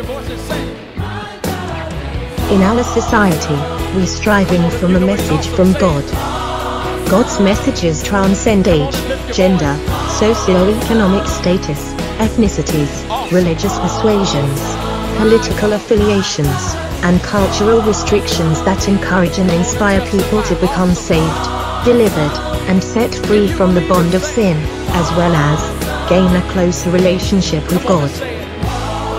[0.00, 0.06] In
[2.62, 3.54] our society,
[3.94, 6.02] we're striving from a message from God.
[7.10, 8.94] God's messages transcend age,
[9.34, 9.76] gender,
[10.18, 14.58] socio-economic status, ethnicities, religious persuasions,
[15.18, 21.44] political affiliations, and cultural restrictions that encourage and inspire people to become saved,
[21.84, 22.38] delivered,
[22.70, 24.56] and set free from the bond of sin,
[24.96, 28.39] as well as gain a closer relationship with God.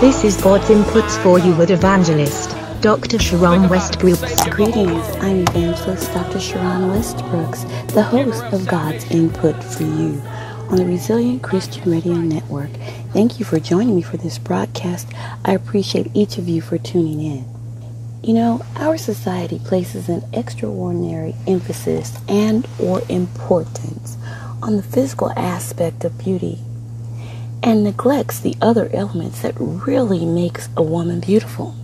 [0.02, 3.20] This is God's inputs for you with evangelist, Dr.
[3.20, 4.50] Sharon Westbrooks.
[4.50, 6.40] Greetings, I'm evangelist Dr.
[6.40, 7.62] Sharon Westbrooks,
[7.94, 10.20] the host of God's Input for You
[10.68, 12.70] on the Resilient Christian Radio Network.
[13.12, 15.06] Thank you for joining me for this broadcast.
[15.44, 17.44] I appreciate each of you for tuning in.
[18.24, 24.16] You know, our society places an extraordinary emphasis and or importance
[24.62, 26.58] on the physical aspect of beauty
[27.62, 31.74] and neglects the other elements that really makes a woman beautiful.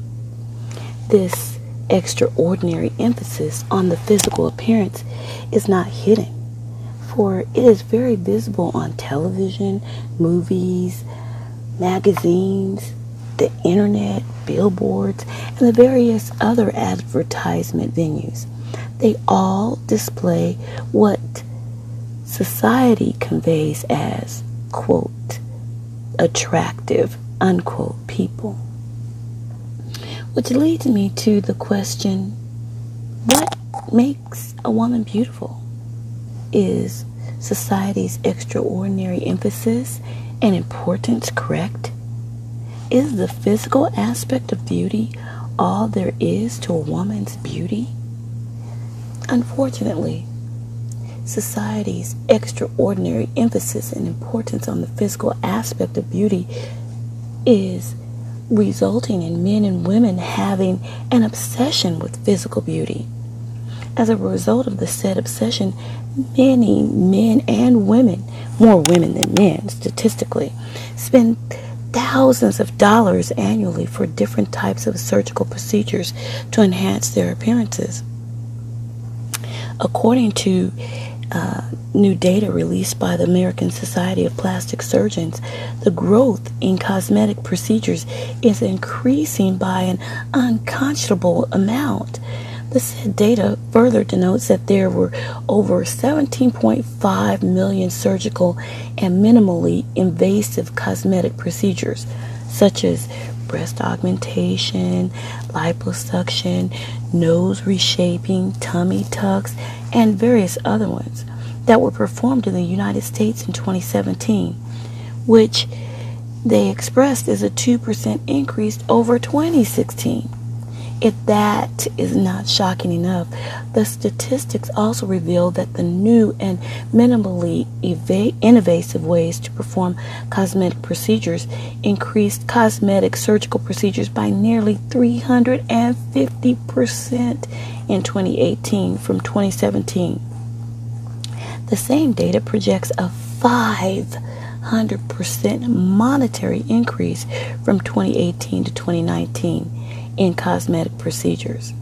[1.08, 5.04] This extraordinary emphasis on the physical appearance
[5.52, 6.34] is not hidden,
[7.14, 9.80] for it is very visible on television,
[10.18, 11.04] movies,
[11.78, 12.92] magazines,
[13.38, 18.46] the internet, billboards, and the various other advertisement venues.
[18.98, 20.54] They all display
[20.90, 21.20] what
[22.24, 24.42] society conveys as,
[24.72, 25.38] quote,
[26.18, 28.54] attractive, unquote, people.
[30.34, 32.36] Which leads me to the question
[33.26, 33.56] what
[33.92, 35.62] makes a woman beautiful?
[36.52, 37.04] Is
[37.40, 40.00] society's extraordinary emphasis
[40.40, 41.90] and importance correct?
[42.90, 45.12] Is the physical aspect of beauty
[45.58, 47.88] all there is to a woman's beauty?
[49.28, 50.24] Unfortunately,
[51.28, 56.46] society's extraordinary emphasis and importance on the physical aspect of beauty
[57.46, 57.94] is
[58.50, 63.06] resulting in men and women having an obsession with physical beauty.
[63.96, 65.74] As a result of the said obsession,
[66.36, 68.24] many men and women,
[68.58, 70.52] more women than men statistically,
[70.96, 71.36] spend
[71.92, 76.12] thousands of dollars annually for different types of surgical procedures
[76.52, 78.02] to enhance their appearances.
[79.80, 80.72] According to
[81.32, 85.40] uh, new data released by the American Society of Plastic Surgeons,
[85.82, 88.06] the growth in cosmetic procedures
[88.42, 89.98] is increasing by an
[90.32, 92.20] unconscionable amount.
[92.70, 95.10] The said data further denotes that there were
[95.48, 98.58] over 17.5 million surgical
[98.98, 102.06] and minimally invasive cosmetic procedures,
[102.50, 103.08] such as
[103.48, 105.10] breast augmentation,
[105.48, 106.72] liposuction,
[107.12, 109.56] nose reshaping, tummy tucks,
[109.92, 111.24] and various other ones
[111.64, 114.52] that were performed in the United States in 2017,
[115.26, 115.66] which
[116.44, 120.28] they expressed as a 2% increase over 2016.
[121.00, 123.28] If that is not shocking enough,
[123.72, 126.58] the statistics also reveal that the new and
[126.92, 129.96] minimally eva- invasive ways to perform
[130.28, 131.46] cosmetic procedures
[131.84, 137.48] increased cosmetic surgical procedures by nearly 350%
[137.88, 140.20] in 2018 from 2017.
[141.66, 143.08] The same data projects a
[143.38, 147.24] 500% monetary increase
[147.64, 149.77] from 2018 to 2019
[150.18, 151.72] in cosmetic procedures.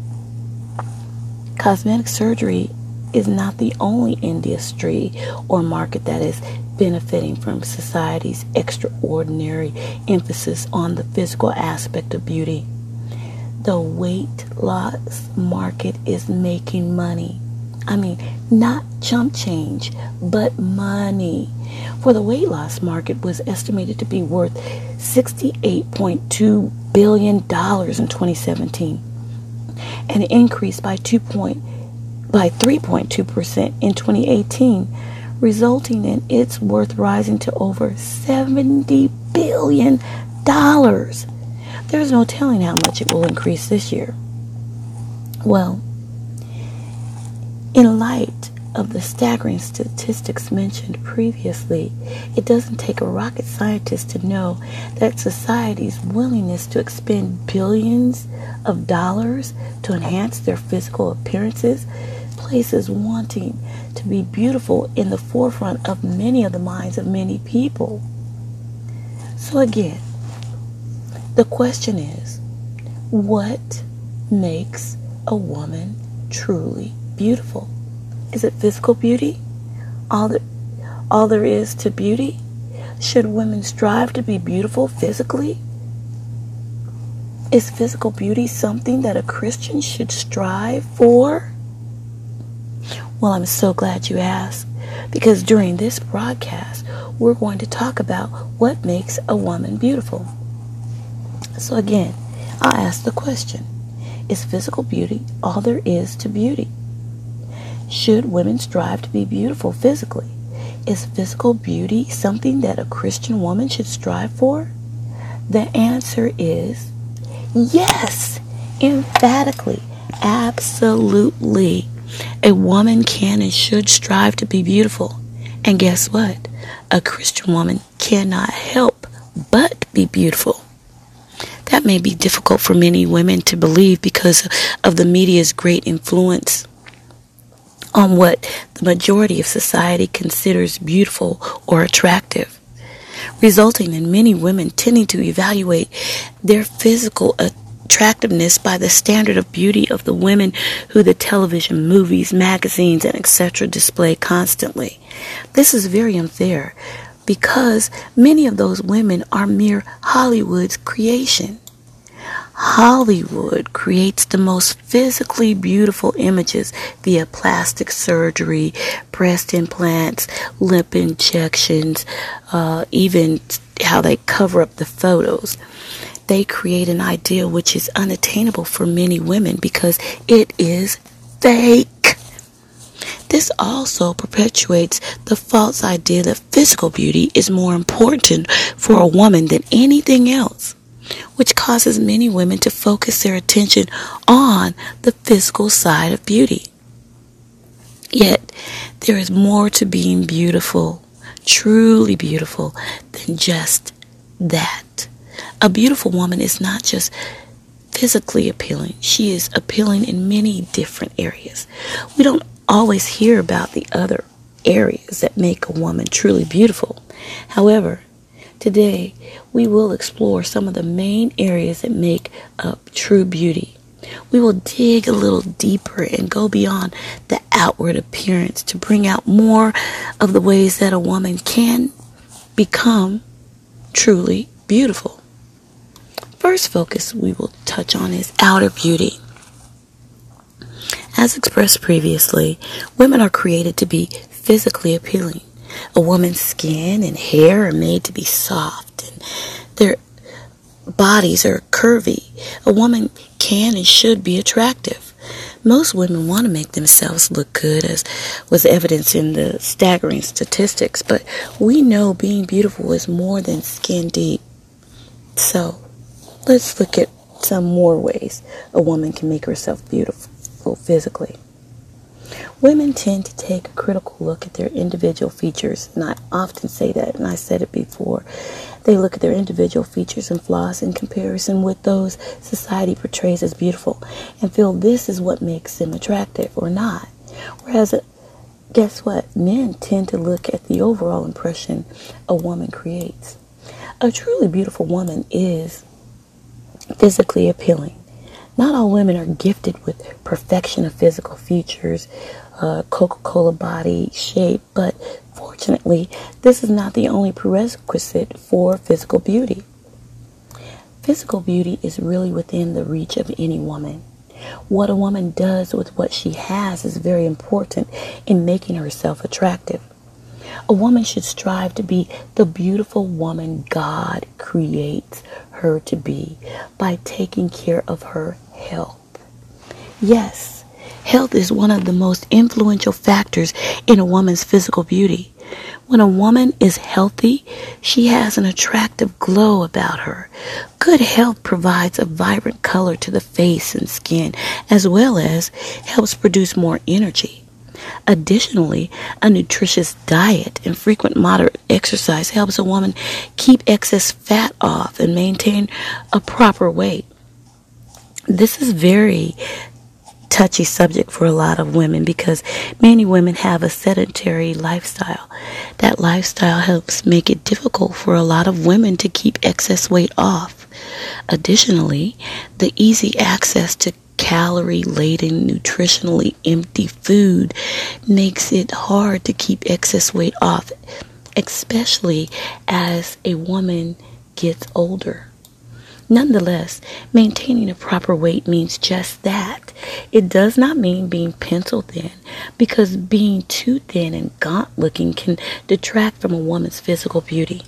[1.58, 2.70] Cosmetic surgery
[3.14, 5.10] is not the only industry
[5.48, 6.40] or market that is
[6.78, 9.72] benefiting from society's extraordinary
[10.06, 12.66] emphasis on the physical aspect of beauty.
[13.62, 17.40] The weight loss market is making money.
[17.88, 18.18] I mean,
[18.50, 21.48] not chump change, but money.
[22.02, 24.54] For the weight loss market was estimated to be worth
[24.98, 29.00] 68.2 billion dollars in 2017,
[30.08, 31.62] an increase by 2 point,
[32.30, 34.88] by 3.2% in 2018,
[35.40, 40.00] resulting in its worth rising to over 70 billion
[40.44, 41.26] dollars.
[41.88, 44.14] There's no telling how much it will increase this year.
[45.44, 45.80] Well,
[47.76, 51.92] in light of the staggering statistics mentioned previously,
[52.34, 54.58] it doesn't take a rocket scientist to know
[54.94, 58.26] that society's willingness to expend billions
[58.64, 59.52] of dollars
[59.82, 61.86] to enhance their physical appearances
[62.38, 63.58] places wanting
[63.94, 68.02] to be beautiful in the forefront of many of the minds of many people.
[69.36, 70.00] So, again,
[71.34, 72.40] the question is
[73.10, 73.82] what
[74.30, 74.96] makes
[75.26, 75.96] a woman
[76.30, 77.68] truly beautiful?
[78.32, 79.38] Is it physical beauty?
[80.10, 80.42] All that
[81.10, 82.38] all there is to beauty?
[83.00, 85.58] Should women strive to be beautiful physically?
[87.52, 91.52] Is physical beauty something that a Christian should strive for?
[93.20, 94.66] Well, I'm so glad you asked
[95.10, 96.84] because during this broadcast,
[97.18, 98.28] we're going to talk about
[98.58, 100.26] what makes a woman beautiful.
[101.58, 102.14] So, again,
[102.60, 103.64] I'll ask the question
[104.28, 106.68] Is physical beauty all there is to beauty?
[107.88, 110.28] Should women strive to be beautiful physically?
[110.86, 114.70] Is physical beauty something that a Christian woman should strive for?
[115.48, 116.90] The answer is
[117.54, 118.40] yes,
[118.80, 119.82] emphatically,
[120.22, 121.86] absolutely.
[122.42, 125.20] A woman can and should strive to be beautiful.
[125.64, 126.48] And guess what?
[126.90, 129.06] A Christian woman cannot help
[129.50, 130.60] but be beautiful.
[131.66, 134.48] That may be difficult for many women to believe because
[134.84, 136.66] of the media's great influence
[137.96, 138.42] on what
[138.74, 142.60] the majority of society considers beautiful or attractive,
[143.40, 145.88] resulting in many women tending to evaluate
[146.44, 150.52] their physical attractiveness by the standard of beauty of the women
[150.90, 153.66] who the television, movies, magazines, and etc.
[153.66, 155.00] display constantly.
[155.54, 156.74] This is very unfair
[157.24, 161.58] because many of those women are mere Hollywood's creation.
[162.58, 166.72] Hollywood creates the most physically beautiful images
[167.02, 168.72] via plastic surgery,
[169.12, 170.26] breast implants,
[170.58, 172.06] lip injections,
[172.52, 173.40] uh, even
[173.82, 175.58] how they cover up the photos.
[176.28, 180.96] They create an ideal which is unattainable for many women because it is
[181.42, 182.16] fake.
[183.28, 189.48] This also perpetuates the false idea that physical beauty is more important for a woman
[189.48, 190.75] than anything else
[191.36, 193.86] which causes many women to focus their attention
[194.26, 196.66] on the physical side of beauty.
[198.10, 198.52] Yet,
[199.00, 201.02] there is more to being beautiful,
[201.44, 202.74] truly beautiful,
[203.12, 203.92] than just
[204.40, 205.08] that.
[205.60, 207.12] A beautiful woman is not just
[207.90, 211.66] physically appealing, she is appealing in many different areas.
[212.16, 214.24] We don't always hear about the other
[214.64, 217.02] areas that make a woman truly beautiful.
[217.48, 218.00] However,
[218.58, 219.14] Today,
[219.52, 223.76] we will explore some of the main areas that make up true beauty.
[224.30, 226.94] We will dig a little deeper and go beyond
[227.28, 229.72] the outward appearance to bring out more
[230.20, 231.92] of the ways that a woman can
[232.54, 233.22] become
[233.92, 235.20] truly beautiful.
[236.38, 239.18] First focus we will touch on is outer beauty.
[241.18, 242.58] As expressed previously,
[242.98, 245.40] women are created to be physically appealing.
[245.94, 249.22] A woman's skin and hair are made to be soft and
[249.76, 249.96] their
[250.86, 252.24] bodies are curvy.
[252.64, 255.12] A woman can and should be attractive.
[255.64, 258.04] Most women want to make themselves look good, as
[258.50, 261.24] was evidenced in the staggering statistics, but
[261.58, 264.40] we know being beautiful is more than skin deep.
[265.34, 265.80] So,
[266.46, 267.08] let's look at
[267.40, 268.42] some more ways
[268.72, 271.36] a woman can make herself beautiful physically.
[272.60, 276.92] Women tend to take a critical look at their individual features, and I often say
[276.92, 278.24] that, and I said it before.
[278.84, 283.52] They look at their individual features and flaws in comparison with those society portrays as
[283.52, 284.02] beautiful
[284.40, 287.08] and feel this is what makes them attractive or not.
[287.64, 288.00] Whereas, uh,
[288.72, 289.34] guess what?
[289.36, 291.84] Men tend to look at the overall impression
[292.28, 293.36] a woman creates.
[294.00, 295.84] A truly beautiful woman is
[296.98, 297.96] physically appealing.
[298.56, 302.08] Not all women are gifted with perfection of physical features,
[302.60, 304.94] uh, Coca Cola body shape, but
[305.34, 306.08] fortunately,
[306.40, 309.62] this is not the only prerequisite for physical beauty.
[311.02, 314.02] Physical beauty is really within the reach of any woman.
[314.68, 317.88] What a woman does with what she has is very important
[318.26, 319.82] in making herself attractive.
[320.68, 326.38] A woman should strive to be the beautiful woman God creates her to be
[326.78, 328.98] by taking care of her health.
[330.00, 330.64] Yes,
[331.04, 333.54] health is one of the most influential factors
[333.86, 335.32] in a woman's physical beauty.
[335.86, 337.44] When a woman is healthy,
[337.80, 340.28] she has an attractive glow about her.
[340.80, 344.34] Good health provides a vibrant color to the face and skin,
[344.68, 345.48] as well as
[345.84, 347.44] helps produce more energy.
[348.06, 348.90] Additionally,
[349.22, 352.94] a nutritious diet and frequent moderate exercise helps a woman
[353.36, 355.68] keep excess fat off and maintain
[356.12, 357.04] a proper weight.
[358.28, 359.34] This is very
[360.30, 362.42] touchy subject for a lot of women because
[362.82, 365.30] many women have a sedentary lifestyle.
[365.78, 370.12] That lifestyle helps make it difficult for a lot of women to keep excess weight
[370.18, 370.66] off.
[371.28, 372.16] Additionally,
[372.58, 377.54] the easy access to calorie laden, nutritionally empty food
[378.08, 380.72] makes it hard to keep excess weight off,
[381.36, 382.28] especially
[382.66, 383.96] as a woman
[384.34, 385.28] gets older.
[386.08, 386.80] Nonetheless,
[387.12, 389.72] maintaining a proper weight means just that.
[390.12, 392.12] It does not mean being pencil thin,
[392.56, 395.36] because being too thin and gaunt looking can
[395.66, 397.62] detract from a woman's physical beauty.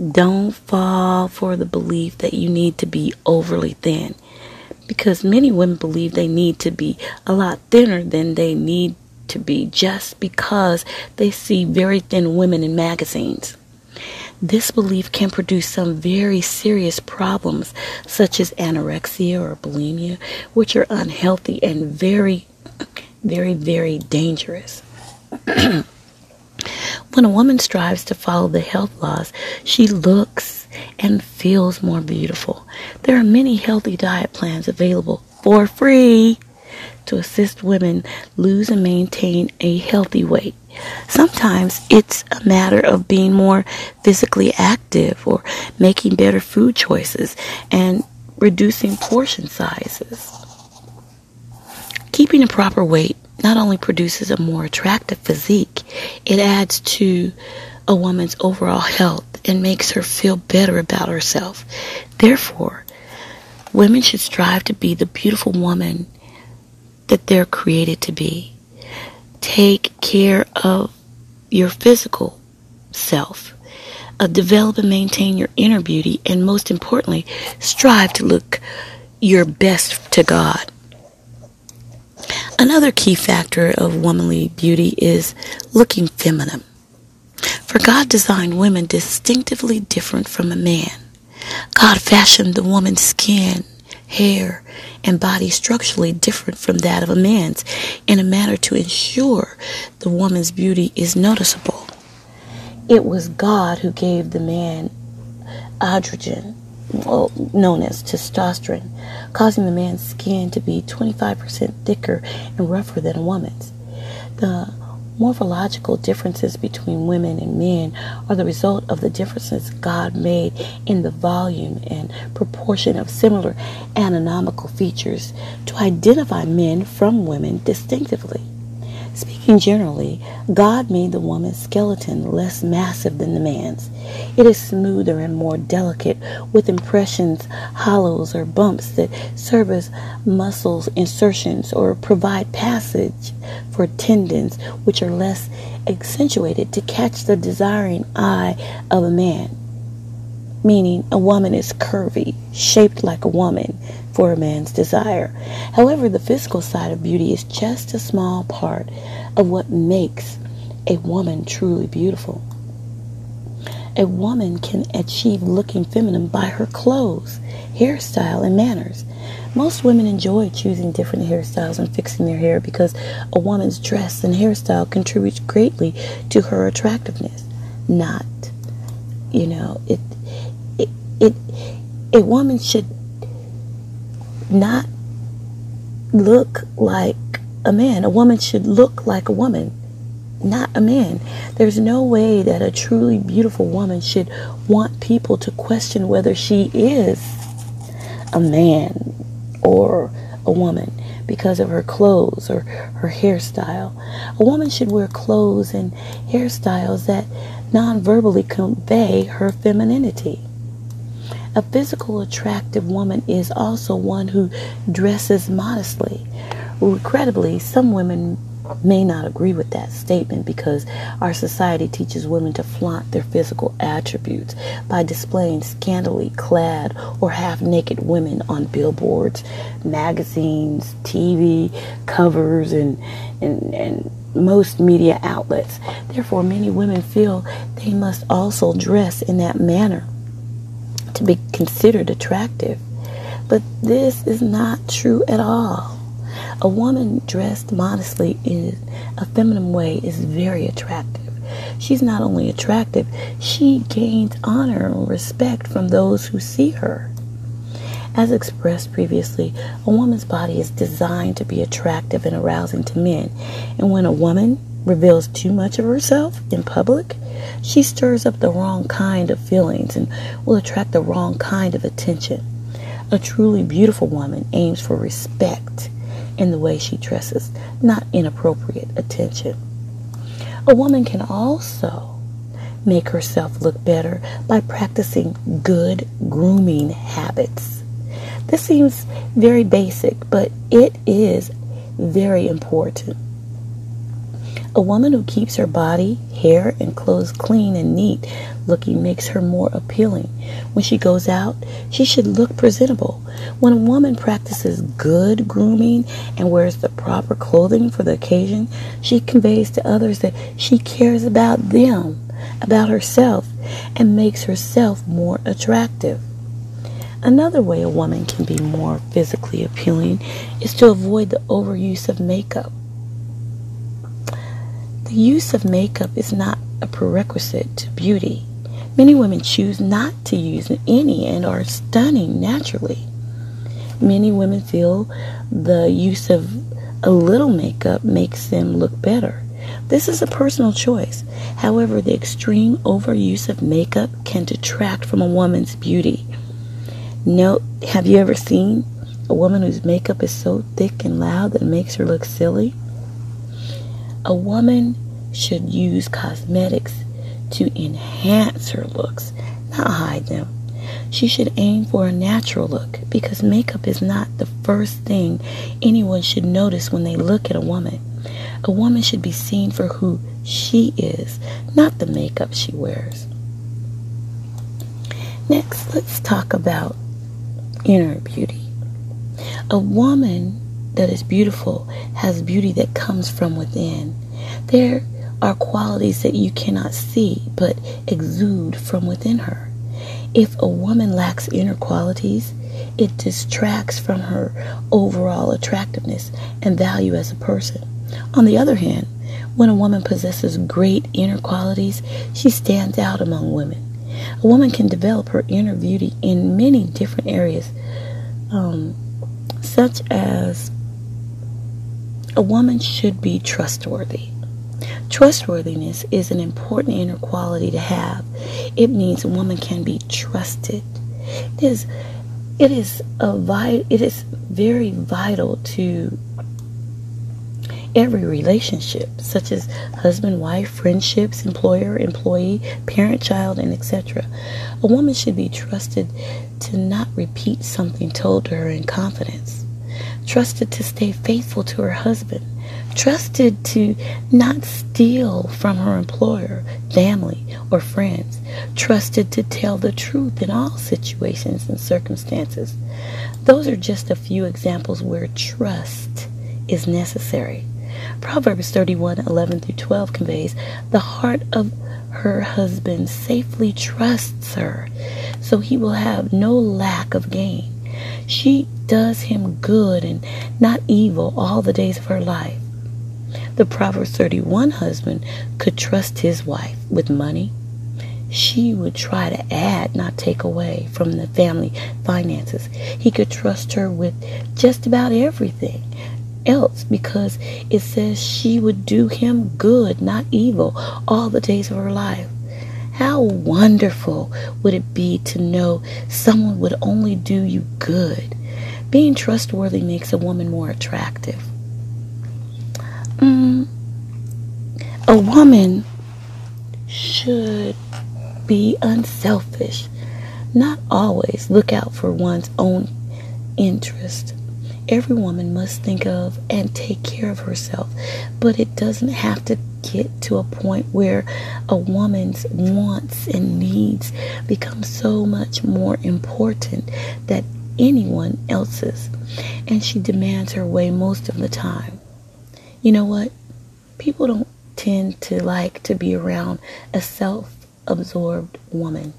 [0.00, 4.14] Don't fall for the belief that you need to be overly thin,
[4.86, 6.96] because many women believe they need to be
[7.26, 8.94] a lot thinner than they need
[9.26, 13.58] to be just because they see very thin women in magazines.
[14.40, 17.74] This belief can produce some very serious problems,
[18.06, 20.18] such as anorexia or bulimia,
[20.54, 22.46] which are unhealthy and very,
[23.24, 24.80] very, very dangerous.
[27.14, 29.32] when a woman strives to follow the health laws,
[29.64, 30.68] she looks
[31.00, 32.66] and feels more beautiful.
[33.02, 36.38] There are many healthy diet plans available for free
[37.06, 38.04] to assist women
[38.36, 40.54] lose and maintain a healthy weight.
[41.08, 43.64] Sometimes it's a matter of being more
[44.04, 45.42] physically active or
[45.78, 47.36] making better food choices
[47.70, 48.04] and
[48.38, 50.32] reducing portion sizes.
[52.12, 55.82] Keeping a proper weight not only produces a more attractive physique,
[56.26, 57.32] it adds to
[57.86, 61.64] a woman's overall health and makes her feel better about herself.
[62.18, 62.84] Therefore,
[63.72, 66.06] women should strive to be the beautiful woman
[67.06, 68.57] that they're created to be.
[69.40, 70.92] Take care of
[71.50, 72.40] your physical
[72.92, 73.54] self.
[74.20, 77.24] Uh, develop and maintain your inner beauty, and most importantly,
[77.60, 78.60] strive to look
[79.20, 80.70] your best to God.
[82.58, 85.34] Another key factor of womanly beauty is
[85.72, 86.64] looking feminine.
[87.62, 90.90] For God designed women distinctively different from a man.
[91.74, 93.64] God fashioned the woman's skin,
[94.08, 94.64] hair,
[95.04, 97.64] and body structurally different from that of a man's
[98.06, 99.56] in a manner to ensure
[100.00, 101.86] the woman's beauty is noticeable.
[102.88, 104.90] It was God who gave the man
[105.80, 106.54] androgen,
[106.92, 108.90] well, known as testosterone,
[109.34, 113.72] causing the man's skin to be 25% thicker and rougher than a woman's.
[114.36, 114.72] The
[115.18, 117.92] morphological differences between women and men
[118.28, 120.52] are the result of the differences God made
[120.86, 123.56] in the volume and proportion of similar
[123.96, 125.32] anatomical features
[125.66, 128.42] to identify men from women distinctively.
[129.18, 130.20] Speaking generally,
[130.54, 133.90] God made the woman's skeleton less massive than the man's.
[134.36, 136.18] It is smoother and more delicate,
[136.52, 139.90] with impressions, hollows, or bumps that serve as
[140.24, 143.32] muscles insertions or provide passage
[143.72, 145.50] for tendons, which are less
[145.88, 148.54] accentuated to catch the desiring eye
[148.88, 149.50] of a man.
[150.68, 153.78] Meaning, a woman is curvy, shaped like a woman,
[154.12, 155.28] for a man's desire.
[155.72, 158.86] However, the physical side of beauty is just a small part
[159.34, 160.36] of what makes
[160.86, 162.42] a woman truly beautiful.
[163.96, 167.40] A woman can achieve looking feminine by her clothes,
[167.74, 169.06] hairstyle, and manners.
[169.54, 172.94] Most women enjoy choosing different hairstyles and fixing their hair because
[173.32, 175.94] a woman's dress and hairstyle contributes greatly
[176.28, 177.42] to her attractiveness.
[177.88, 178.26] Not,
[179.32, 179.98] you know, it,
[182.12, 182.86] a woman should
[184.50, 184.86] not
[186.12, 187.16] look like
[187.64, 188.04] a man.
[188.04, 189.72] A woman should look like a woman,
[190.42, 191.20] not a man.
[191.56, 194.30] There's no way that a truly beautiful woman should
[194.66, 197.22] want people to question whether she is
[198.32, 199.14] a man
[199.62, 200.10] or
[200.46, 200.90] a woman
[201.26, 203.92] because of her clothes or her hairstyle.
[204.40, 205.92] A woman should wear clothes and
[206.30, 207.26] hairstyles that
[207.70, 210.47] non verbally convey her femininity.
[211.54, 214.50] A physical attractive woman is also one who
[214.90, 216.26] dresses modestly.
[216.80, 218.38] Regrettably, some women
[218.84, 220.86] may not agree with that statement because
[221.20, 224.54] our society teaches women to flaunt their physical attributes
[224.88, 229.42] by displaying scantily clad or half naked women on billboards,
[229.84, 231.72] magazines, TV
[232.06, 233.02] covers, and,
[233.40, 235.80] and, and most media outlets.
[236.08, 237.44] Therefore, many women feel
[237.76, 240.06] they must also dress in that manner
[241.14, 242.78] to be considered attractive.
[243.48, 245.98] But this is not true at all.
[246.60, 248.76] A woman dressed modestly in
[249.16, 251.32] a feminine way is very attractive.
[251.78, 253.06] She's not only attractive,
[253.40, 257.10] she gains honor and respect from those who see her.
[258.14, 259.54] As expressed previously,
[259.86, 263.30] a woman's body is designed to be attractive and arousing to men.
[263.78, 264.58] And when a woman
[264.88, 267.14] reveals too much of herself in public,
[267.62, 270.08] she stirs up the wrong kind of feelings and
[270.44, 272.44] will attract the wrong kind of attention.
[273.10, 275.90] A truly beautiful woman aims for respect
[276.36, 277.50] in the way she dresses,
[277.82, 279.56] not inappropriate attention.
[280.66, 282.18] A woman can also
[282.84, 287.82] make herself look better by practicing good grooming habits.
[288.46, 289.04] This seems
[289.36, 291.50] very basic, but it is
[291.98, 293.16] very important.
[294.74, 298.26] A woman who keeps her body, hair, and clothes clean and neat
[298.66, 300.28] looking makes her more appealing.
[300.74, 301.56] When she goes out,
[301.90, 303.22] she should look presentable.
[303.60, 306.04] When a woman practices good grooming
[306.36, 308.68] and wears the proper clothing for the occasion,
[309.00, 313.48] she conveys to others that she cares about them, about herself,
[313.96, 316.20] and makes herself more attractive.
[317.22, 320.20] Another way a woman can be more physically appealing
[320.60, 322.70] is to avoid the overuse of makeup.
[325.08, 328.44] The use of makeup is not a prerequisite to beauty.
[328.94, 333.06] Many women choose not to use any and are stunning naturally.
[334.02, 335.10] Many women feel
[335.50, 336.52] the use of
[337.02, 339.42] a little makeup makes them look better.
[339.86, 341.24] This is a personal choice.
[341.56, 346.26] However, the extreme overuse of makeup can detract from a woman's beauty.
[347.24, 348.84] No, have you ever seen
[349.30, 352.74] a woman whose makeup is so thick and loud that it makes her look silly?
[354.28, 354.94] A woman
[355.32, 356.92] should use cosmetics
[357.52, 359.32] to enhance her looks,
[359.70, 360.46] not hide them.
[361.10, 365.40] She should aim for a natural look because makeup is not the first thing
[365.80, 368.00] anyone should notice when they look at a woman.
[368.64, 371.38] A woman should be seen for who she is,
[371.74, 373.26] not the makeup she wears.
[375.48, 376.96] Next, let's talk about
[377.86, 378.60] inner beauty.
[379.70, 380.67] A woman
[380.98, 381.84] that is beautiful
[382.16, 384.16] has beauty that comes from within.
[384.66, 385.04] There
[385.40, 387.78] are qualities that you cannot see but
[388.08, 389.70] exude from within her.
[390.34, 392.52] If a woman lacks inner qualities,
[392.98, 394.52] it distracts from her
[394.90, 397.86] overall attractiveness and value as a person.
[398.34, 399.06] On the other hand,
[399.54, 402.02] when a woman possesses great inner qualities,
[402.34, 403.84] she stands out among women.
[404.42, 407.70] A woman can develop her inner beauty in many different areas,
[408.50, 408.96] um,
[409.62, 410.72] such as
[412.36, 414.28] a woman should be trustworthy.
[415.10, 418.24] Trustworthiness is an important inner quality to have.
[418.76, 420.82] It means a woman can be trusted.
[421.56, 421.86] It is
[422.58, 426.18] it is a it is very vital to
[427.94, 434.26] every relationship, such as husband wife, friendships, employer employee, parent child, and etc.
[434.82, 436.08] A woman should be trusted
[436.60, 439.57] to not repeat something told to her in confidence,
[440.28, 442.44] trusted to stay faithful to her husband,
[442.94, 443.96] trusted to
[444.30, 446.62] not steal from her employer,
[446.92, 448.38] family, or friends,
[448.76, 452.76] trusted to tell the truth in all situations and circumstances.
[453.44, 456.28] Those are just a few examples where trust
[456.68, 457.64] is necessary.
[458.20, 460.54] Proverbs 31 11 through 12 conveys
[460.90, 461.72] the heart of
[462.10, 464.88] her husband safely trusts her,
[465.40, 467.72] so he will have no lack of gain.
[468.26, 470.26] She does him good and
[470.58, 472.58] not evil all the days of her life.
[473.56, 475.24] The Proverbs 31 husband
[475.58, 477.52] could trust his wife with money.
[478.30, 481.72] She would try to add, not take away from the family
[482.04, 482.66] finances.
[482.66, 484.14] He could trust her with
[484.56, 485.82] just about everything
[486.46, 487.38] else because
[487.70, 490.72] it says she would do him good, not evil,
[491.06, 492.26] all the days of her life.
[492.94, 498.34] How wonderful would it be to know someone would only do you good?
[498.90, 501.42] Being trustworthy makes a woman more attractive.
[503.18, 503.66] Mm,
[505.06, 505.84] a woman
[506.86, 507.76] should
[508.46, 509.88] be unselfish,
[510.54, 512.88] not always look out for one's own
[513.58, 514.34] interest.
[514.88, 517.90] Every woman must think of and take care of herself,
[518.40, 521.26] but it doesn't have to get to a point where
[521.68, 524.12] a woman's wants and needs
[524.46, 526.90] become so much more important
[527.26, 527.44] than
[527.78, 529.08] anyone else's,
[529.66, 532.00] and she demands her way most of the time.
[532.82, 533.32] You know what?
[533.98, 536.60] People don't tend to like to be around
[536.94, 537.54] a self
[537.86, 539.14] absorbed woman.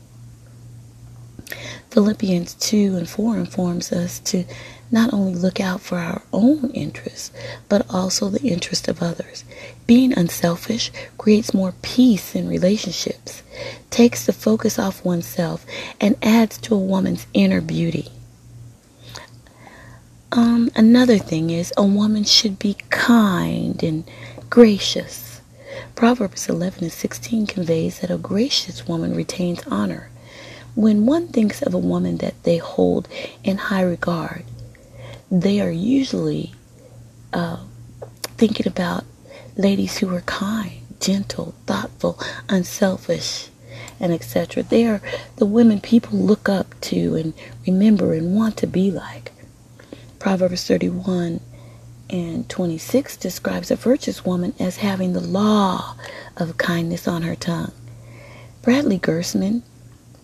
[1.91, 4.45] Philippians 2 and 4 informs us to
[4.91, 7.31] not only look out for our own interests,
[7.67, 9.43] but also the interest of others.
[9.87, 13.43] Being unselfish creates more peace in relationships,
[13.89, 15.65] takes the focus off oneself,
[15.99, 18.09] and adds to a woman's inner beauty.
[20.31, 24.03] Um, another thing is a woman should be kind and
[24.47, 25.41] gracious.
[25.95, 30.11] Proverbs 11 and 16 conveys that a gracious woman retains honor.
[30.75, 33.07] When one thinks of a woman that they hold
[33.43, 34.43] in high regard,
[35.31, 36.53] they are usually
[37.33, 37.63] uh,
[38.37, 39.05] thinking about
[39.57, 43.47] ladies who are kind, gentle, thoughtful, unselfish,
[43.99, 44.61] and etc.
[44.61, 45.01] They are
[45.37, 47.33] the women people look up to and
[47.65, 49.31] remember and want to be like.
[50.19, 51.39] Proverbs 31
[52.09, 55.95] and 26 describes a virtuous woman as having the law
[56.35, 57.71] of kindness on her tongue.
[58.61, 59.61] Bradley Gerstman,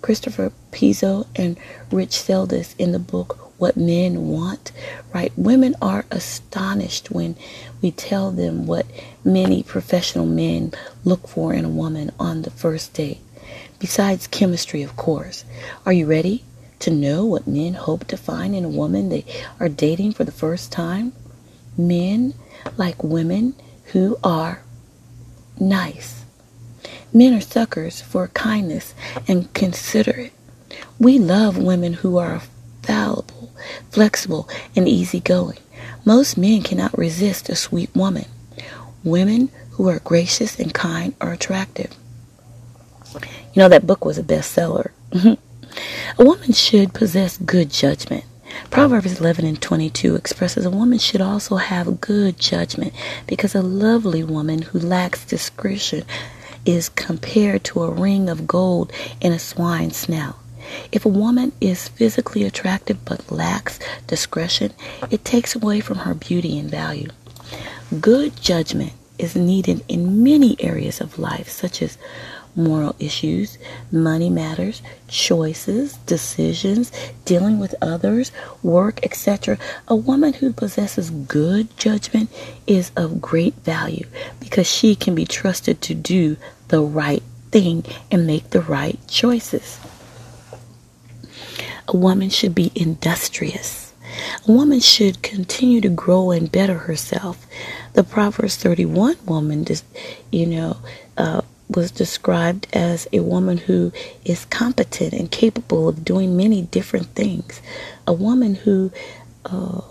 [0.02, 1.58] Christopher Pizzo, and
[1.92, 4.74] Rich Seldes in the book What Men Want
[5.14, 7.38] write Women are astonished when
[7.82, 8.86] we tell them what
[9.24, 10.74] many professional men
[11.06, 13.22] look for in a woman on the first date.
[13.80, 15.46] Besides chemistry, of course.
[15.86, 16.44] Are you ready
[16.86, 19.26] to know what men hope to find in a woman they
[19.60, 21.14] are dating for the first time?
[21.78, 22.36] Men
[22.78, 24.62] like women who are
[25.60, 26.26] nice.
[27.12, 28.94] Men are suckers for kindness
[29.28, 30.34] and considerate.
[31.00, 32.44] We love women who are
[32.84, 33.52] fallible,
[33.90, 35.58] flexible, and easygoing.
[36.06, 38.26] Most men cannot resist a sweet woman.
[39.04, 41.96] Women who are gracious and kind are attractive.
[43.54, 44.92] You know, that book was a bestseller.
[46.18, 48.24] A woman should possess good judgment.
[48.70, 52.94] Proverbs 11 and 22 expresses a woman should also have good judgment
[53.28, 56.06] because a lovely woman who lacks discretion
[56.66, 60.38] is compared to a ring of gold in a swine's snout.
[60.92, 64.74] If a woman is physically attractive but lacks discretion,
[65.12, 67.10] it takes away from her beauty and value.
[68.00, 71.98] Good judgment is needed in many areas of life, such as
[72.56, 73.58] moral issues,
[73.92, 76.92] money matters, choices, decisions,
[77.26, 78.32] dealing with others,
[78.64, 79.58] work, etc.
[79.88, 82.30] A woman who possesses good judgment
[82.66, 84.08] is of great value
[84.40, 86.38] because she can be trusted to do
[86.70, 89.80] the right thing and make the right choices.
[91.88, 93.94] A woman should be industrious.
[94.48, 97.46] A woman should continue to grow and better herself.
[97.94, 99.86] The Proverbs 31 woman, just,
[100.32, 100.78] you know,
[101.18, 103.92] uh, was described as a woman who
[104.24, 107.62] is competent and capable of doing many different things.
[108.06, 108.92] A woman who
[109.46, 109.82] uh,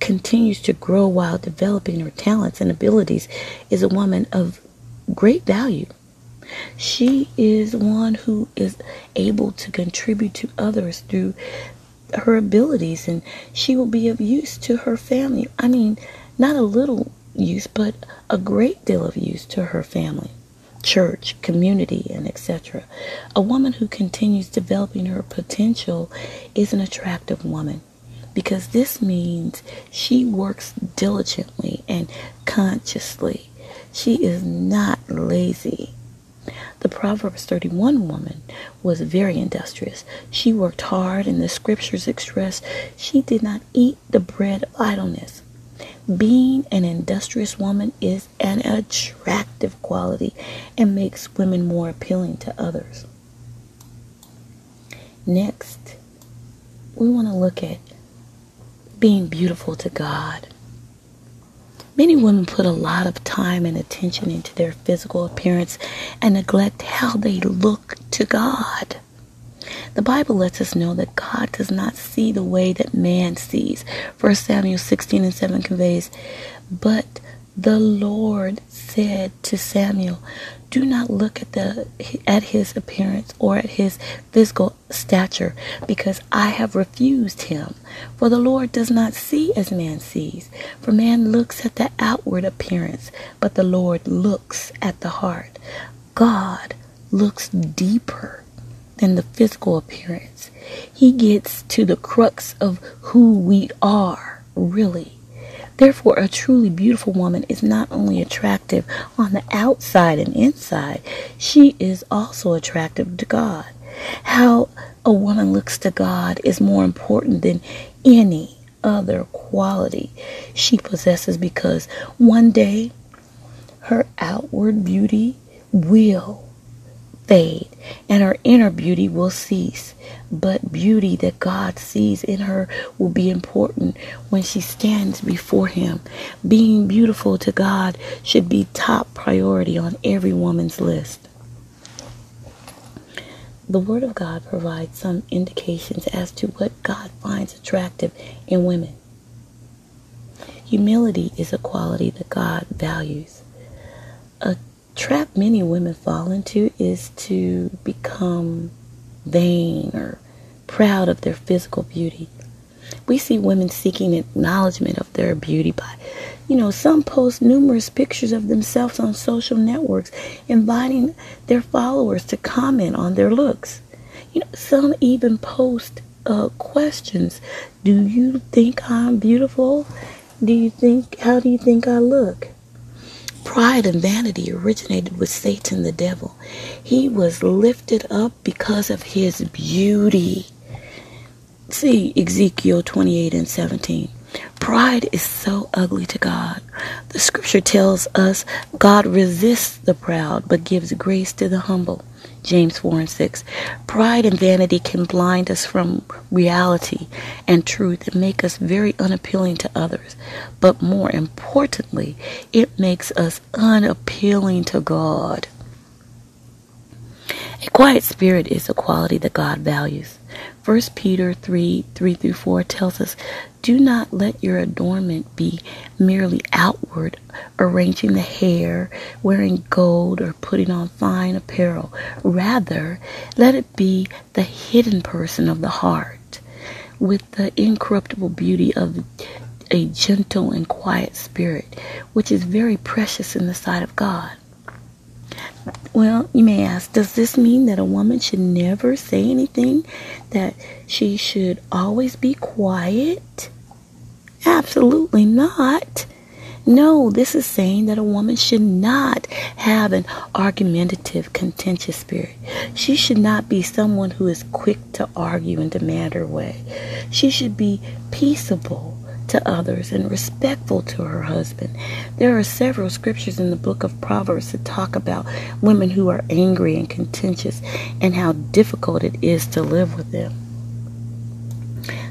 [0.00, 3.28] continues to grow while developing her talents and abilities
[3.70, 4.60] is a woman of
[5.14, 5.86] great value.
[6.76, 8.76] She is one who is
[9.14, 11.34] able to contribute to others through
[12.14, 15.46] her abilities and she will be of use to her family.
[15.58, 15.98] I mean,
[16.38, 17.94] not a little use, but
[18.30, 20.30] a great deal of use to her family
[20.88, 22.84] church, community, and etc.
[23.36, 26.10] A woman who continues developing her potential
[26.54, 27.82] is an attractive woman
[28.32, 32.10] because this means she works diligently and
[32.46, 33.50] consciously.
[33.92, 35.90] She is not lazy.
[36.80, 38.40] The Proverbs 31 woman
[38.82, 40.06] was very industrious.
[40.30, 42.62] She worked hard, and the scriptures express
[42.96, 45.42] she did not eat the bread of idleness.
[46.16, 50.34] Being an industrious woman is an attractive quality
[50.76, 53.04] and makes women more appealing to others.
[55.26, 55.96] Next,
[56.94, 57.78] we want to look at
[58.98, 60.48] being beautiful to God.
[61.94, 65.78] Many women put a lot of time and attention into their physical appearance
[66.22, 68.96] and neglect how they look to God.
[69.94, 73.84] The Bible lets us know that God does not see the way that man sees.
[74.20, 76.10] 1 Samuel 16 and 7 conveys,
[76.70, 77.20] But
[77.56, 80.20] the Lord said to Samuel,
[80.70, 81.88] Do not look at the
[82.26, 83.98] at his appearance or at his
[84.30, 87.74] physical stature, because I have refused him.
[88.16, 90.50] For the Lord does not see as man sees.
[90.80, 95.58] For man looks at the outward appearance, but the Lord looks at the heart.
[96.14, 96.74] God
[97.10, 98.44] looks deeper
[98.98, 100.50] than the physical appearance.
[100.94, 105.12] He gets to the crux of who we are, really.
[105.78, 108.84] Therefore, a truly beautiful woman is not only attractive
[109.16, 111.00] on the outside and inside,
[111.38, 113.66] she is also attractive to God.
[114.24, 114.68] How
[115.04, 117.60] a woman looks to God is more important than
[118.04, 120.10] any other quality
[120.54, 122.92] she possesses because one day
[123.82, 125.36] her outward beauty
[125.72, 126.47] will
[127.28, 127.68] fade
[128.08, 129.94] and her inner beauty will cease.
[130.32, 133.96] But beauty that God sees in her will be important
[134.30, 136.00] when she stands before Him.
[136.46, 141.28] Being beautiful to God should be top priority on every woman's list.
[143.68, 148.12] The Word of God provides some indications as to what God finds attractive
[148.46, 148.94] in women.
[150.64, 153.42] Humility is a quality that God values.
[154.40, 154.56] A
[154.98, 158.70] trap many women fall into is to become
[159.24, 160.18] vain or
[160.66, 162.28] proud of their physical beauty.
[163.06, 165.94] We see women seeking acknowledgement of their beauty by,
[166.48, 170.10] you know, some post numerous pictures of themselves on social networks,
[170.48, 171.14] inviting
[171.46, 173.80] their followers to comment on their looks.
[174.32, 177.40] You know, some even post uh, questions.
[177.84, 179.86] Do you think I'm beautiful?
[180.42, 182.48] Do you think, how do you think I look?
[183.44, 186.36] Pride and vanity originated with Satan the devil.
[186.82, 190.46] He was lifted up because of his beauty.
[191.70, 194.08] See Ezekiel 28 and 17.
[194.60, 196.62] Pride is so ugly to God.
[197.10, 198.44] The scripture tells us
[198.78, 202.04] God resists the proud but gives grace to the humble.
[202.48, 203.44] James 4 and 6.
[203.86, 207.06] Pride and vanity can blind us from reality
[207.46, 210.16] and truth and make us very unappealing to others.
[210.58, 212.16] But more importantly,
[212.50, 215.46] it makes us unappealing to God.
[217.66, 220.17] A quiet spirit is a quality that God values.
[220.68, 223.16] 1 Peter 3 3 through 4 tells us,
[223.62, 225.60] Do not let your adornment be
[225.98, 227.16] merely outward,
[227.58, 228.90] arranging the hair,
[229.22, 231.90] wearing gold, or putting on fine apparel.
[232.22, 233.00] Rather,
[233.38, 236.38] let it be the hidden person of the heart,
[236.98, 239.02] with the incorruptible beauty of
[239.70, 241.80] a gentle and quiet spirit,
[242.12, 244.32] which is very precious in the sight of God.
[245.92, 249.84] Well, you may ask, does this mean that a woman should never say anything?
[250.30, 250.54] That
[250.86, 253.50] she should always be quiet?
[254.44, 256.06] Absolutely not.
[256.66, 259.26] No, this is saying that a woman should not
[259.56, 260.04] have an
[260.34, 262.36] argumentative, contentious spirit.
[262.74, 266.62] She should not be someone who is quick to argue and demand her way.
[267.10, 268.97] She should be peaceable
[269.28, 271.76] to others and respectful to her husband.
[272.16, 275.26] There are several scriptures in the book of Proverbs that talk about
[275.60, 277.62] women who are angry and contentious
[278.00, 280.34] and how difficult it is to live with them.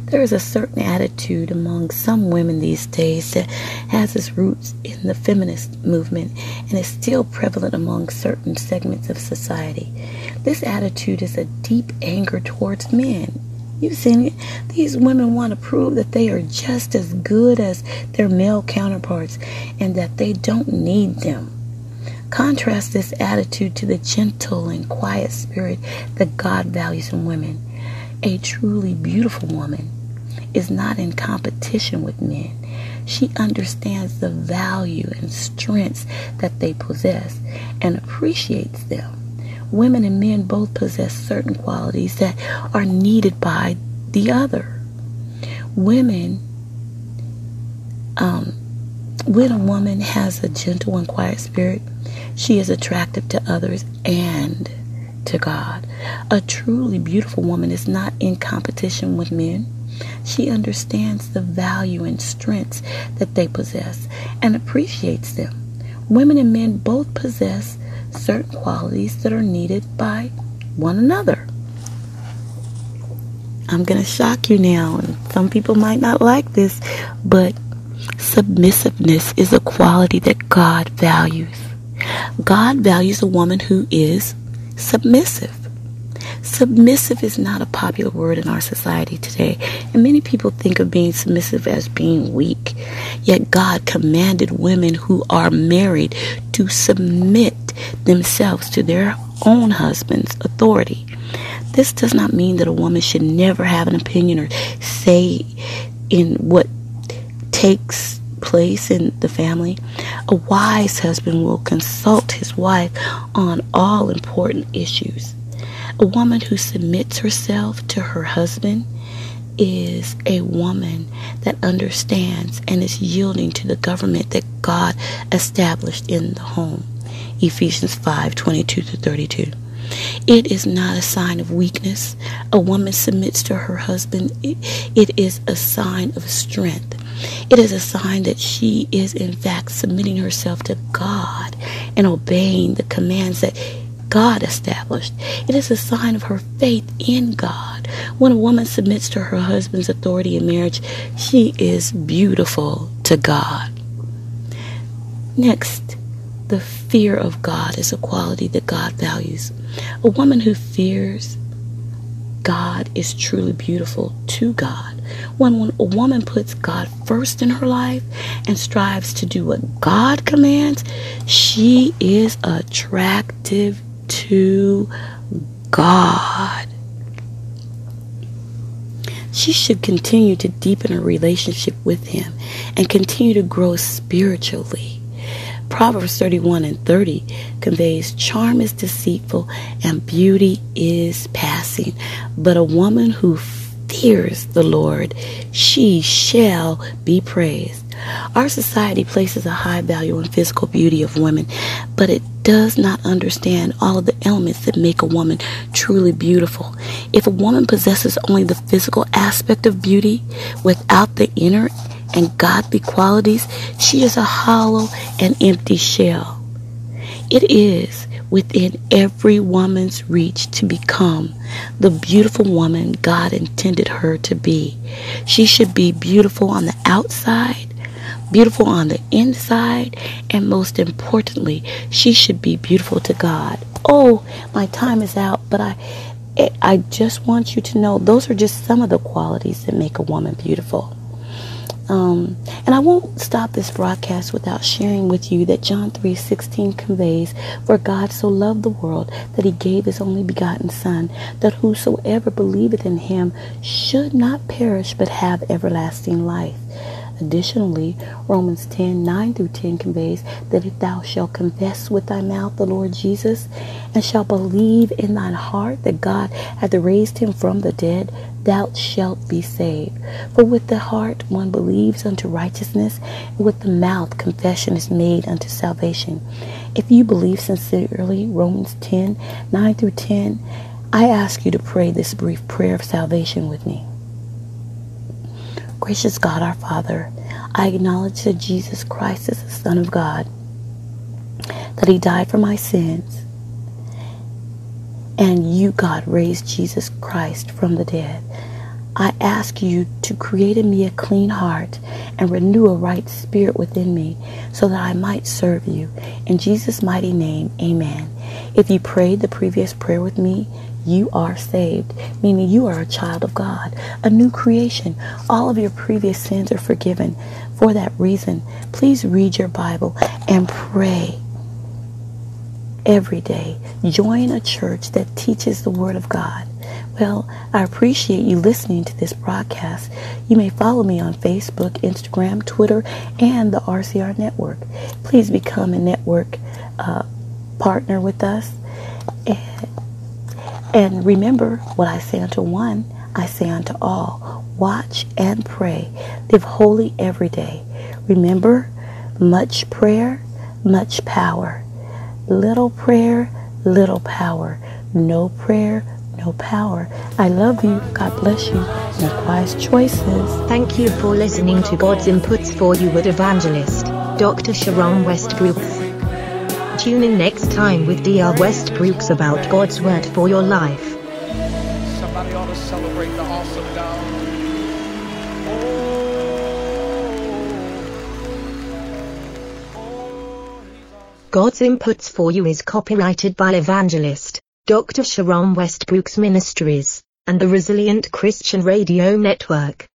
[0.06, 3.50] There is a certain attitude among some women these days that
[3.90, 9.18] has its roots in the feminist movement and is still prevalent among certain segments of
[9.18, 9.92] society.
[10.44, 13.47] This attitude is a deep anger towards men
[13.80, 14.34] You've seen it.
[14.70, 19.38] These women want to prove that they are just as good as their male counterparts
[19.80, 21.52] and that they don't need them.
[22.32, 25.80] Contrast this attitude to the gentle and quiet spirit
[26.16, 27.64] that God values in women.
[28.24, 29.92] A truly beautiful woman
[30.56, 32.58] is not in competition with men.
[33.06, 36.06] She understands the value and strengths
[36.38, 37.40] that they possess
[37.80, 39.27] and appreciates them
[39.72, 42.36] women and men both possess certain qualities that
[42.74, 43.76] are needed by
[44.12, 44.82] the other.
[45.76, 46.40] Women,
[48.18, 48.54] um,
[49.26, 51.82] when a woman has a gentle and quiet spirit,
[52.36, 54.70] she is attractive to others and
[55.26, 55.86] to God.
[56.32, 59.66] A truly beautiful woman is not in competition with men.
[60.24, 62.82] She understands the value and strengths
[63.18, 64.08] that they possess
[64.42, 65.64] and appreciates them.
[66.10, 67.78] Women and men both possess
[68.18, 70.32] certain qualities that are needed by
[70.76, 71.48] one another.
[73.70, 76.80] I'm going to shock you now, and some people might not like this,
[77.26, 77.54] but
[78.18, 81.58] submissiveness is a quality that God values.
[82.44, 84.36] God values a woman who is
[84.78, 85.67] submissive.
[86.48, 89.58] Submissive is not a popular word in our society today,
[89.94, 92.74] and many people think of being submissive as being weak.
[93.22, 96.16] Yet God commanded women who are married
[96.54, 97.54] to submit
[98.06, 101.06] themselves to their own husband's authority.
[101.74, 105.46] This does not mean that a woman should never have an opinion or say
[106.10, 106.66] in what
[107.52, 109.78] takes place in the family.
[110.30, 112.92] A wise husband will consult his wife
[113.36, 115.36] on all important issues.
[116.00, 118.86] A woman who submits herself to her husband
[119.58, 121.08] is a woman
[121.42, 124.96] that understands and is yielding to the government that God
[125.32, 126.84] established in the home.
[127.42, 129.52] Ephesians 5 22 to 32.
[130.28, 132.16] It is not a sign of weakness.
[132.54, 134.32] A woman submits to her husband.
[134.44, 134.58] It,
[134.96, 136.96] it is a sign of strength.
[137.50, 141.56] It is a sign that she is, in fact, submitting herself to God
[141.96, 143.58] and obeying the commands that
[144.10, 145.14] God established.
[145.48, 147.88] It is a sign of her faith in God.
[148.18, 150.82] When a woman submits to her husband's authority in marriage,
[151.18, 153.72] she is beautiful to God.
[155.36, 155.98] Next,
[156.48, 159.52] the fear of God is a quality that God values.
[160.04, 161.38] A woman who fears
[162.48, 165.02] God is truly beautiful to God.
[165.38, 168.04] When, a woman puts God first in her life
[168.48, 170.86] and strives to do what God commands,
[171.26, 174.90] she is attractive to
[175.72, 176.68] God.
[179.38, 182.34] she should continue to deepen her relationship with him
[182.76, 185.00] and continue to grow spiritually.
[185.70, 187.24] Proverbs 31 and 30
[187.62, 189.48] conveys charm is deceitful
[189.84, 191.94] and beauty is passing,
[192.36, 195.14] but a woman who fears the Lord,
[195.52, 197.84] she shall be praised.
[198.36, 201.48] Our society places a high value on physical beauty of women,
[201.96, 205.38] but it does not understand all of the elements that make a woman
[205.74, 206.74] truly beautiful.
[207.12, 210.24] If a woman possesses only the physical aspect of beauty
[210.64, 211.68] without the inner
[212.16, 213.46] and godly qualities,
[213.78, 214.88] she is a hollow
[215.20, 216.42] and empty shell.
[217.30, 221.36] It is within every woman's reach to become
[221.82, 224.78] the beautiful woman God intended her to be.
[225.26, 227.67] She should be beautiful on the outside,
[228.32, 229.98] beautiful on the inside,
[230.30, 233.60] and most importantly, she should be beautiful to God.
[233.86, 235.76] Oh, my time is out, but I
[236.62, 239.98] I just want you to know those are just some of the qualities that make
[239.98, 240.96] a woman beautiful.
[241.90, 242.36] Um,
[242.66, 247.34] and I won't stop this broadcast without sharing with you that John 3:16 conveys,
[247.66, 251.10] "For God so loved the world that he gave his only begotten Son,
[251.40, 256.56] that whosoever believeth in him should not perish but have everlasting life."
[257.20, 257.96] Additionally,
[258.28, 262.66] Romans 10 9 through 10 conveys that if thou shalt confess with thy mouth the
[262.66, 263.48] Lord Jesus
[263.94, 268.72] and shalt believe in thine heart that God hath raised him from the dead, thou
[268.74, 269.98] shalt be saved.
[270.34, 273.00] For with the heart one believes unto righteousness,
[273.38, 276.22] and with the mouth confession is made unto salvation.
[276.76, 279.18] If you believe sincerely, Romans 10
[279.52, 280.40] 9 through 10,
[280.94, 283.86] I ask you to pray this brief prayer of salvation with me.
[285.80, 287.12] Gracious God our Father,
[287.56, 290.28] I acknowledge that Jesus Christ is the Son of God,
[291.78, 293.24] that He died for my sins,
[295.18, 298.24] and you, God, raised Jesus Christ from the dead.
[298.96, 301.80] I ask you to create in me a clean heart
[302.18, 304.18] and renew a right spirit within me
[304.52, 305.92] so that I might serve you.
[306.26, 308.10] In Jesus' mighty name, amen.
[308.56, 310.48] If you prayed the previous prayer with me,
[310.88, 314.96] you are saved, meaning you are a child of God, a new creation.
[315.30, 317.16] All of your previous sins are forgiven.
[317.58, 319.96] For that reason, please read your Bible
[320.28, 321.20] and pray
[322.86, 323.58] every day.
[323.84, 326.48] Join a church that teaches the Word of God.
[327.00, 329.92] Well, I appreciate you listening to this broadcast.
[330.28, 332.84] You may follow me on Facebook, Instagram, Twitter,
[333.20, 334.58] and the RCR Network.
[335.04, 336.38] Please become a network
[336.80, 337.04] uh,
[337.60, 338.52] partner with us.
[339.28, 339.68] And
[340.74, 344.46] and remember what I say unto one, I say unto all.
[344.58, 345.90] Watch and pray.
[346.32, 347.64] Live holy every day.
[348.08, 348.70] Remember,
[349.20, 350.22] much prayer,
[350.64, 351.64] much power.
[352.28, 353.30] Little prayer,
[353.66, 354.60] little power.
[354.94, 355.84] No prayer,
[356.18, 356.90] no power.
[357.18, 357.82] I love you.
[357.94, 358.60] God bless you.
[359.02, 360.48] Make wise choices.
[360.48, 363.86] Thank you for listening to God's Inputs for You with Evangelist
[364.18, 364.54] Dr.
[364.54, 365.87] Sharon Westbrooks.
[366.78, 368.36] Tune in next time with D.R.
[368.36, 370.92] Westbrooks about God's Word for your life.
[372.00, 374.18] Somebody ought to celebrate the awesome God.
[381.32, 385.04] God's Inputs for You is copyrighted by Evangelist Dr.
[385.04, 389.86] Sharon Westbrooks Ministries and the Resilient Christian Radio Network.